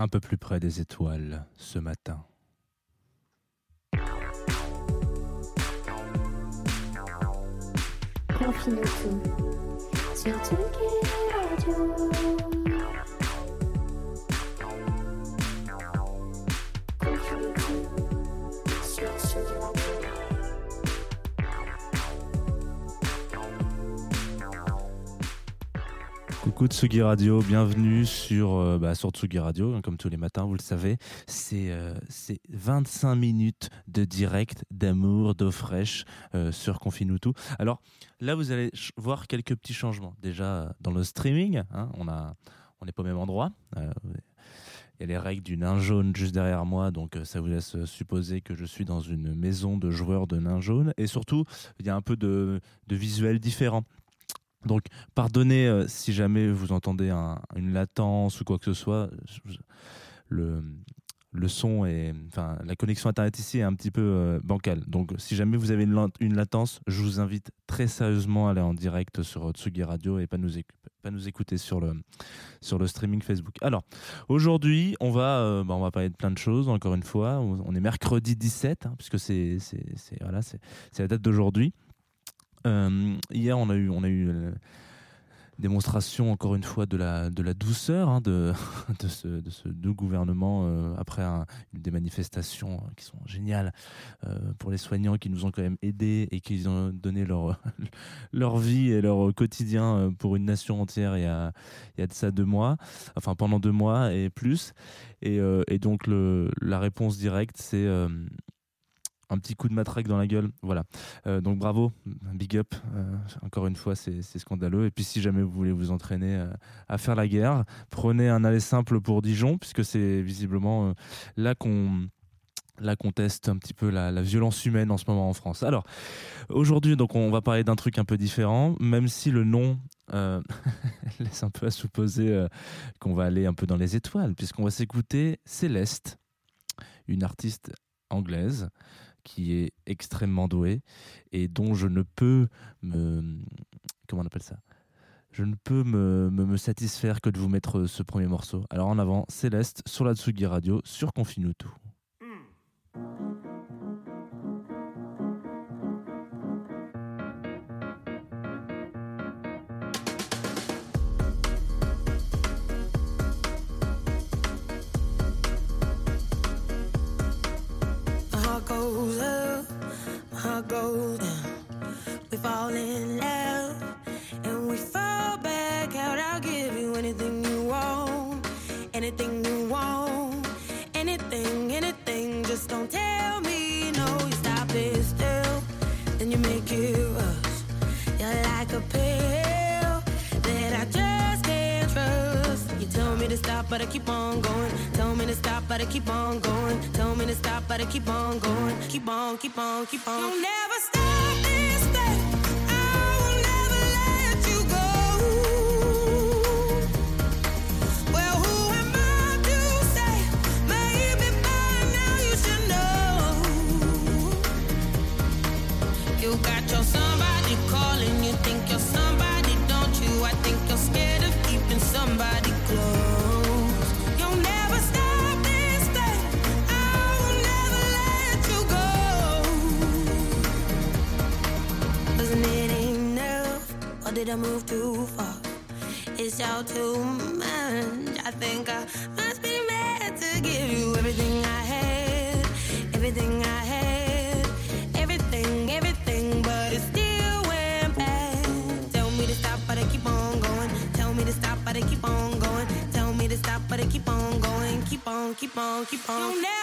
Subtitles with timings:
[0.00, 2.24] Un peu plus près des étoiles ce matin.
[26.60, 30.44] Coucou Tsugi Radio, bienvenue sur, euh, bah, sur Tsugi Radio, hein, comme tous les matins,
[30.44, 30.98] vous le savez.
[31.26, 37.30] C'est euh, c'est 25 minutes de direct, d'amour, d'eau fraîche euh, sur Confinutu.
[37.58, 37.80] Alors
[38.20, 40.14] là, vous allez voir quelques petits changements.
[40.20, 42.34] Déjà, euh, dans le streaming, hein, on a-
[42.82, 43.52] on n'est pas au même endroit.
[43.76, 47.82] Il y a les règles du nain jaune juste derrière moi, donc ça vous laisse
[47.86, 50.92] supposer que je suis dans une maison de joueurs de nains jaunes.
[50.98, 51.46] Et surtout,
[51.78, 53.84] il y a un peu de, de visuels différents.
[54.66, 54.82] Donc,
[55.14, 59.10] pardonnez euh, si jamais vous entendez un- une latence ou quoi que ce soit.
[60.28, 60.62] Le,
[61.32, 64.84] le son et enfin la connexion internet ici est un petit peu euh, bancale.
[64.86, 68.52] Donc, si jamais vous avez une, lat- une latence, je vous invite très sérieusement à
[68.52, 70.58] aller en direct sur Tsugi Radio et pas nous,
[71.26, 71.94] écouter sur le,
[72.60, 73.54] sur le streaming Facebook.
[73.62, 73.82] Alors,
[74.28, 76.68] aujourd'hui, on va, euh, bah, on va parler de plein de choses.
[76.68, 79.58] Encore une fois, on est mercredi 17, hein, puisque c'est
[80.20, 80.40] voilà,
[80.98, 81.72] la date d'aujourd'hui.
[82.66, 84.52] Euh, hier, on a eu, on a eu euh,
[85.58, 88.52] démonstration encore une fois de la, de la douceur hein, de,
[88.98, 91.22] de, ce, de ce doux gouvernement euh, après
[91.72, 93.72] des manifestations euh, qui sont géniales
[94.58, 97.60] pour les soignants qui nous ont quand même aidés et qui ont donné leur,
[98.32, 101.52] leur vie et leur quotidien pour une nation entière il y a,
[101.96, 102.76] il y a de ça deux mois,
[103.16, 104.72] enfin pendant deux mois et plus.
[105.22, 105.38] Et,
[105.68, 107.86] et donc le, la réponse directe, c'est
[109.30, 110.50] un petit coup de matraque dans la gueule.
[110.62, 110.84] Voilà.
[111.26, 112.74] Euh, donc bravo, big up.
[112.94, 114.86] Euh, encore une fois, c'est scandaleux.
[114.86, 116.52] Et puis si jamais vous voulez vous entraîner euh,
[116.88, 120.92] à faire la guerre, prenez un aller simple pour Dijon, puisque c'est visiblement
[121.36, 122.08] là qu'on
[122.78, 125.62] là teste un petit peu la, violence humaine en ce moment en France.
[125.62, 125.84] Alors
[126.48, 129.78] aujourd'hui, donc on va parler d'un truc un peu différent, même si le nom
[131.20, 132.46] laisse un peu à supposer
[132.98, 136.18] qu'on va aller un peu dans les étoiles, puisqu'on va s'écouter Céleste,
[137.06, 137.72] une artiste
[138.10, 138.68] anglaise
[139.30, 140.82] qui est extrêmement douée
[141.30, 142.48] et dont je ne peux
[142.82, 143.38] me
[144.08, 144.56] comment on appelle ça?
[145.30, 148.64] Je ne peux me, satisfaire que de vous mettre ce premier morceau.
[148.68, 151.68] Alors en avant, Céleste sur la Tsugi Radio sur Confinutu.
[151.68, 151.89] My
[168.60, 169.64] heart goes up,
[170.32, 171.54] my heart goes down.
[172.30, 173.82] We fall in love
[174.44, 176.18] and we fall back out.
[176.18, 178.46] I'll give you anything you want,
[178.92, 180.46] anything you want,
[180.94, 182.44] anything, anything.
[182.44, 184.06] Just don't tell me no.
[184.26, 185.62] You stop it still,
[186.18, 187.62] then you make it rush.
[188.18, 190.02] You're like a pill
[190.42, 192.70] that I just can't trust.
[192.78, 194.89] You tell me to stop, but I keep on going.
[195.70, 196.80] But I keep on going.
[196.94, 198.76] Tell me to stop, but I keep on going.
[198.88, 200.18] Keep on, keep on, keep on.
[200.18, 201.69] You'll never stop this
[255.80, 256.59] on, keep on,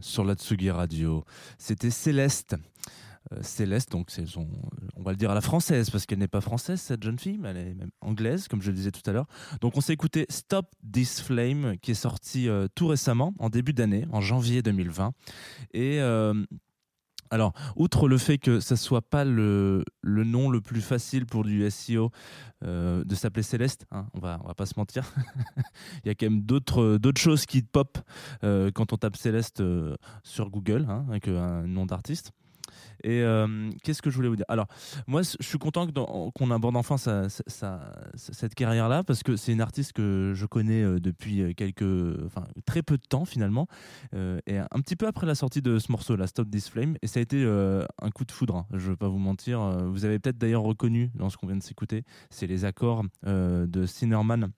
[0.00, 1.24] sur la Tsugi Radio.
[1.58, 2.56] C'était Céleste.
[3.32, 4.08] Euh, Céleste, donc
[4.96, 7.38] on va le dire à la française parce qu'elle n'est pas française cette jeune fille,
[7.38, 9.26] mais elle est même anglaise comme je le disais tout à l'heure.
[9.60, 13.74] Donc on s'est écouté Stop This Flame qui est sorti euh, tout récemment en début
[13.74, 15.12] d'année, en janvier 2020.
[15.74, 16.34] Et euh,
[17.30, 21.44] alors, outre le fait que ça soit pas le, le nom le plus facile pour
[21.44, 22.10] du SEO
[22.64, 25.12] euh, de s'appeler Céleste, hein, on va va pas se mentir.
[26.04, 27.98] Il y a quand même d'autres d'autres choses qui pop
[28.42, 32.32] euh, quand on tape Céleste euh, sur Google hein, avec un nom d'artiste.
[33.04, 34.46] Et euh, qu'est-ce que je voulais vous dire?
[34.48, 34.66] Alors,
[35.06, 35.86] moi, je suis content
[36.34, 41.54] qu'on aborde enfin cette carrière-là parce que c'est une artiste que je connais euh, depuis
[41.54, 41.82] quelques,
[42.26, 43.66] enfin très peu de temps finalement,
[44.14, 46.96] euh, et un petit peu après la sortie de ce morceau, la Stop This Flame,
[47.02, 48.56] et ça a été euh, un coup de foudre.
[48.56, 49.60] hein, je vais pas vous mentir.
[49.60, 53.04] Euh, Vous avez peut-être d'ailleurs reconnu dans ce qu'on vient de s'écouter, c'est les accords
[53.26, 54.50] euh, de Sinnerman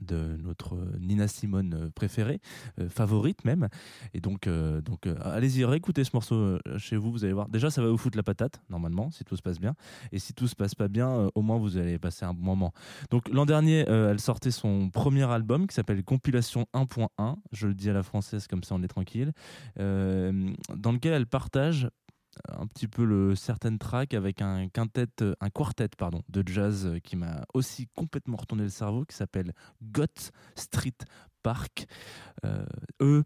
[0.00, 2.40] de notre Nina Simone euh, préférée,
[2.80, 3.68] euh, favorite même.
[4.14, 7.48] Et donc, euh, donc euh, allez-y, réécoutez ce morceau euh, chez vous, vous allez voir.
[7.48, 9.74] Déjà, ça va vous foutre la patate, normalement, si tout se passe bien.
[10.12, 12.42] Et si tout se passe pas bien, euh, au moins vous allez passer un bon
[12.44, 12.72] moment.
[13.10, 17.36] Donc l'an dernier, euh, elle sortait son premier album qui s'appelle Compilation 1.1.
[17.52, 19.32] Je le dis à la française, comme ça on est tranquille.
[19.78, 21.88] euh, dans lequel elle partage
[22.48, 25.06] un petit peu le certain track avec un quintet,
[25.40, 29.52] un quartet pardon, de jazz euh, qui m'a aussi complètement retourné le cerveau, qui s'appelle
[29.82, 30.94] Got Street
[31.42, 31.86] Park.
[32.44, 32.64] Euh,
[33.00, 33.24] eux,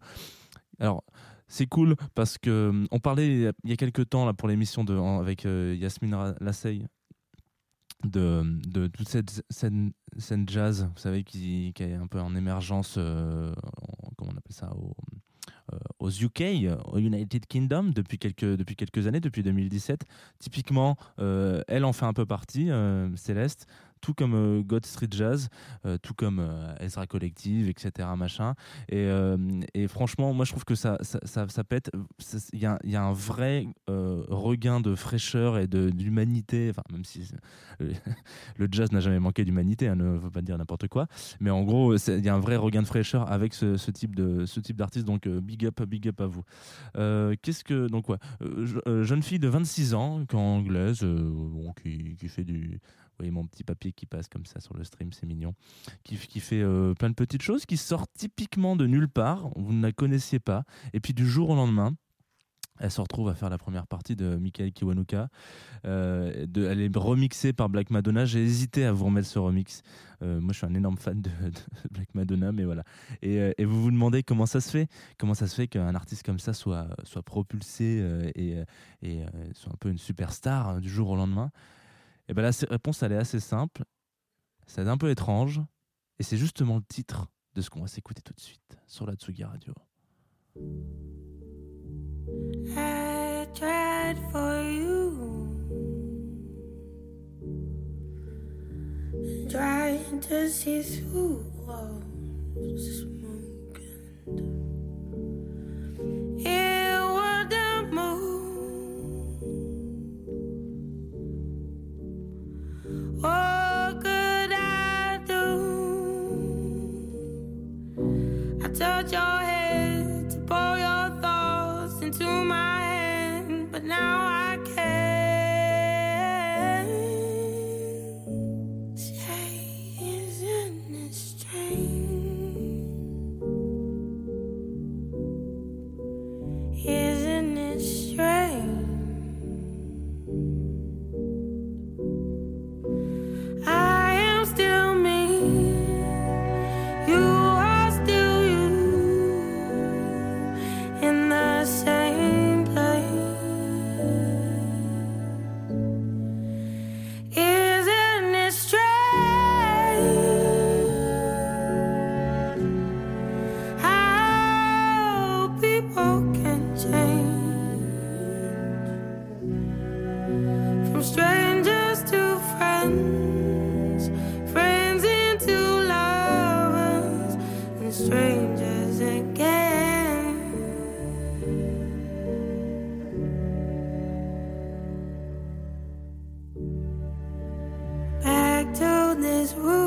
[0.79, 1.03] alors
[1.47, 3.27] c'est cool parce que hum, on parlait
[3.63, 6.85] il y a- quelques temps là pour l'émission de avec euh, Yasmine Lasseille
[8.03, 12.35] de, de toute cette scène, scène jazz, vous savez, qui, qui est un peu en
[12.35, 15.17] émergence, euh, en- comment on appelle ça, au- euh,
[15.99, 20.05] aux UK, euh, au United Kingdom, depuis quelques, depuis quelques années, depuis 2017.
[20.39, 23.67] Typiquement, euh, elle en fait un peu partie, euh, Céleste,
[24.01, 25.49] tout comme euh, God Street Jazz,
[25.85, 28.09] euh, tout comme euh, Ezra Collective, etc.
[28.17, 28.53] Machin.
[28.89, 29.07] Et,
[29.87, 30.97] franchement, moi je trouve que ça,
[31.67, 31.91] pète.
[32.53, 37.31] Il y a, un vrai regain de fraîcheur et d'humanité, enfin, même si
[37.79, 41.07] le jazz n'a jamais manqué d'humanité, hein, ne veut pas dire n'importe quoi.
[41.39, 44.15] Mais en gros, il y a un vrai regain de fraîcheur avec ce, type
[44.75, 45.05] d'artiste.
[45.05, 46.43] Donc big up, big up à vous.
[47.41, 52.15] Qu'est-ce que donc ouais, euh, je- jeune fille de 26 ans, anglaise, euh, bon, qui,
[52.27, 52.79] fait du
[53.17, 55.53] voyez mon petit papier qui passe comme ça sur le stream, c'est mignon.
[56.03, 59.81] Qui, fait euh, plein de petites choses, qui sort typiquement de nulle part, vous ne
[59.81, 60.63] la connaissiez pas.
[60.93, 61.95] Et puis du jour au lendemain,
[62.79, 65.29] elle se retrouve à faire la première partie de Michael Kiwanuka.
[65.85, 68.25] Euh, elle est remixée par Black Madonna.
[68.25, 69.81] J'ai hésité à vous remettre ce remix.
[70.21, 71.31] Euh, moi, je suis un énorme fan de,
[71.91, 72.83] Black Madonna, mais voilà.
[73.23, 76.39] Et, vous vous demandez comment ça se fait Comment ça se fait qu'un artiste comme
[76.39, 78.63] ça soit, soit propulsé et,
[79.53, 81.51] soit un peu une superstar euh, du jour au lendemain
[82.27, 83.83] Et ben la réponse, elle est assez simple.
[84.65, 85.61] C'est un peu étrange.
[86.19, 89.15] Et c'est justement le titre de ce qu'on va s'écouter tout de suite sur la
[89.15, 89.73] Tsugi Radio.
[92.75, 94.97] I tried for you.
[99.49, 101.43] Trying to see through
[102.77, 103.79] smoke
[104.27, 104.56] and
[189.17, 189.86] Back to this room.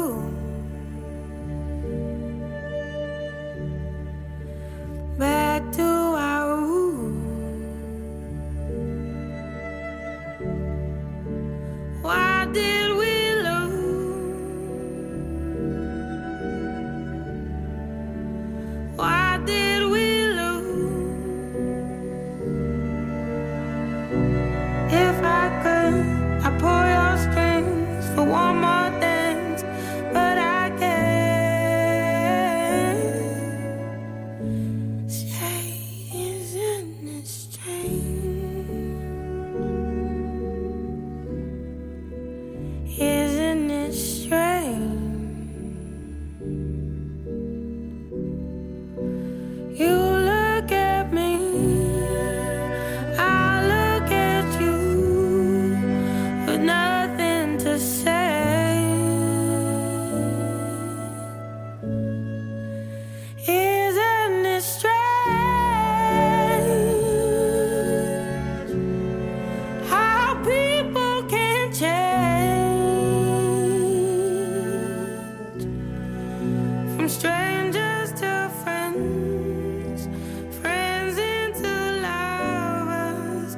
[77.11, 80.09] Strangers to friends,
[80.61, 81.69] friends into
[82.03, 83.57] lovers,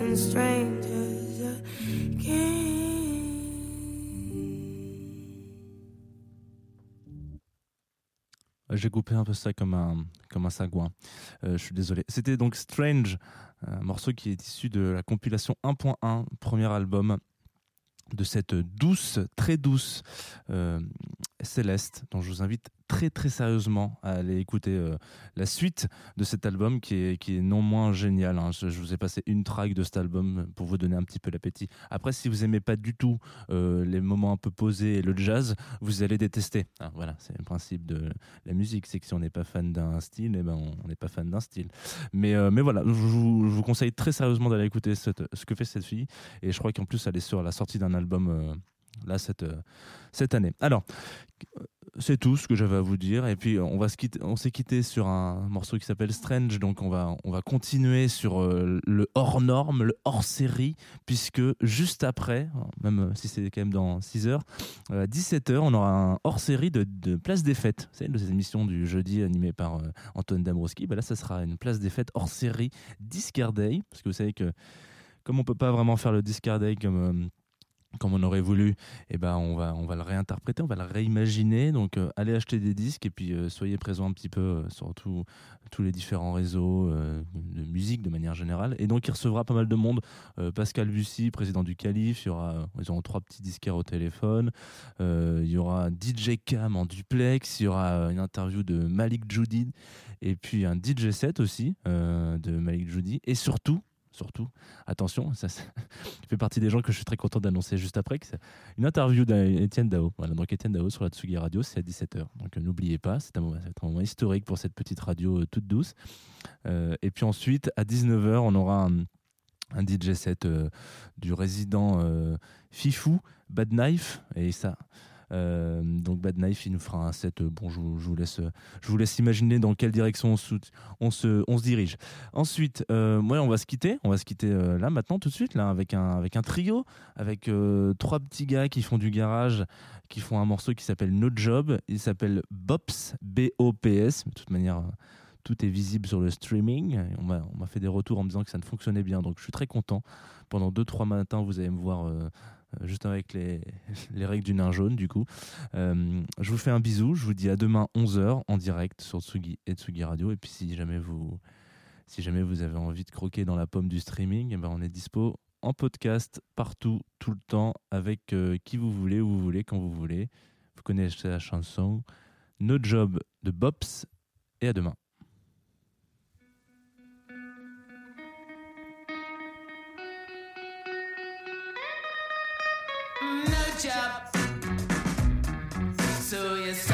[0.00, 0.64] and strangers.
[8.70, 10.90] J'ai coupé un peu ça comme un, comme un sagouin.
[11.44, 12.04] Euh, je suis désolé.
[12.08, 13.18] C'était donc Strange,
[13.66, 17.18] un morceau qui est issu de la compilation 1.1, premier album
[18.12, 20.02] de cette douce, très douce
[20.50, 20.80] euh,
[21.44, 24.96] Céleste, dont je vous invite très très sérieusement à aller écouter euh,
[25.36, 28.38] la suite de cet album qui est, non moins génial.
[28.38, 28.50] hein.
[28.52, 31.30] Je, vous ai passé une track de cet album pour vous donner un petit peu
[31.30, 31.68] l'appétit.
[31.90, 33.18] Après, si vous aimez pas du tout
[33.50, 36.66] euh, les moments un peu posés et le jazz, vous allez détester.
[36.80, 38.10] Ah, voilà, c'est le principe de
[38.44, 40.96] la musique, c'est que si on n'est pas fan d'un style, eh ben on n'est
[40.96, 41.68] pas fan d'un style.
[42.12, 45.84] Mais, euh, mais voilà, je vous, conseille très sérieusement d'aller écouter ce que fait cette
[45.84, 46.06] fille.
[46.42, 48.60] Et je crois qu'en plus, elle est sur la sortie d'un album
[49.06, 49.60] là cette, euh,
[50.12, 50.52] cette année.
[50.60, 50.84] Alors,
[51.98, 53.26] c'est tout ce que j'avais à vous dire.
[53.26, 56.58] Et puis, on va se quitter, on s'est quitté sur un morceau qui s'appelle Strange.
[56.58, 60.74] Donc, on va, on va continuer sur euh, le hors norme, le hors série,
[61.06, 62.48] puisque juste après,
[62.82, 64.42] même si c'est quand même dans 6 heures,
[64.90, 66.84] euh, à 17h, on aura un hors série de,
[67.16, 67.88] Place des Fêtes.
[67.92, 69.78] C'est de ces émissions du jeudi animées par
[70.14, 70.86] Antoine Dabrowski.
[70.86, 72.70] Ben là, ça sera une Place des Fêtes hors série
[73.00, 73.80] Discard Day.
[73.90, 74.52] Parce que vous savez que,
[75.22, 77.30] comme on peut pas vraiment faire le Discard Day comme.
[77.98, 78.74] Comme on aurait voulu,
[79.10, 81.72] eh ben on va on va le réinterpréter, on va le réimaginer.
[81.72, 84.68] Donc euh, allez acheter des disques et puis euh, soyez présents un petit peu euh,
[84.68, 85.24] sur tous
[85.82, 86.88] les différents réseaux
[87.34, 88.76] de musique de manière générale.
[88.78, 90.00] Et donc il recevra pas mal de monde.
[90.54, 94.52] Pascal Bussy, président du Calif, y aura ils auront trois petits disquaires au téléphone.
[95.00, 99.72] Il y aura DJ Cam en duplex, il y aura une interview de Malik Judy
[100.22, 103.20] et puis un DJ set aussi de Malik Judy.
[103.24, 103.82] Et surtout
[104.14, 104.48] surtout.
[104.86, 105.48] Attention, ça,
[106.28, 108.18] fait partie des gens que je suis très content d'annoncer juste après.
[108.18, 108.26] que
[108.78, 110.12] une interview d'Étienne Dao.
[110.18, 112.26] Donc Étienne Dao sur la Tsugi Radio, c'est à 17h.
[112.36, 115.94] Donc euh, n'oubliez pas, c'est un, moment- historique pour cette petite radio euh, toute douce.
[116.66, 118.88] Euh, et puis ensuite, à 19h, on aura
[119.74, 120.46] un, DJ set
[121.18, 122.00] du résident
[122.70, 124.22] Fifou, Bad Knife.
[124.36, 124.78] Et ça.
[125.34, 127.40] Euh, donc Bad Knife, il nous fera un set.
[127.40, 128.50] euh, bon, je, vous- laisse, euh,
[128.80, 130.32] je vous laisse imaginer dans quelle direction
[131.00, 131.96] on se, dirige.
[132.32, 133.98] Ensuite, euh, on va se quitter.
[134.04, 134.48] On va se quitter
[134.78, 136.84] là maintenant tout de suite là avec un avec un trio,
[137.16, 137.50] avec
[137.98, 139.64] trois petits gars qui font du garage,
[140.08, 141.78] qui font un morceau qui s'appelle No Job.
[141.88, 144.24] Il s'appelle Bops B O P S.
[144.24, 144.82] De toute manière,
[145.44, 146.98] tout est visible sur le streaming.
[147.18, 149.42] On m'a fait des retours en me disant que ça ne fonctionnait bien, donc je
[149.44, 150.02] suis très content.
[150.48, 152.06] Pendant deux trois matins, vous allez me voir.
[152.06, 152.28] euh,
[152.80, 153.60] euh, Juste avec les,
[154.12, 155.24] les règles du nain jaune, du coup.
[155.74, 157.14] Euh, je vous fais un bisou.
[157.14, 160.32] Je vous dis à demain 11h en direct sur Tsugi et Tsugi Radio.
[160.32, 161.38] Et puis, si jamais vous,
[162.06, 164.80] si jamais vous avez envie de croquer dans la pomme du streaming, eh ben on
[164.80, 168.34] est dispo en podcast partout, tout le temps, avec
[168.64, 170.28] qui vous voulez, où vous voulez, quand vous voulez.
[170.76, 172.02] Vous connaissez la chanson
[172.60, 174.06] No Job de Bops.
[174.60, 174.94] Et à demain.
[183.24, 184.36] No job.
[186.20, 186.93] So you start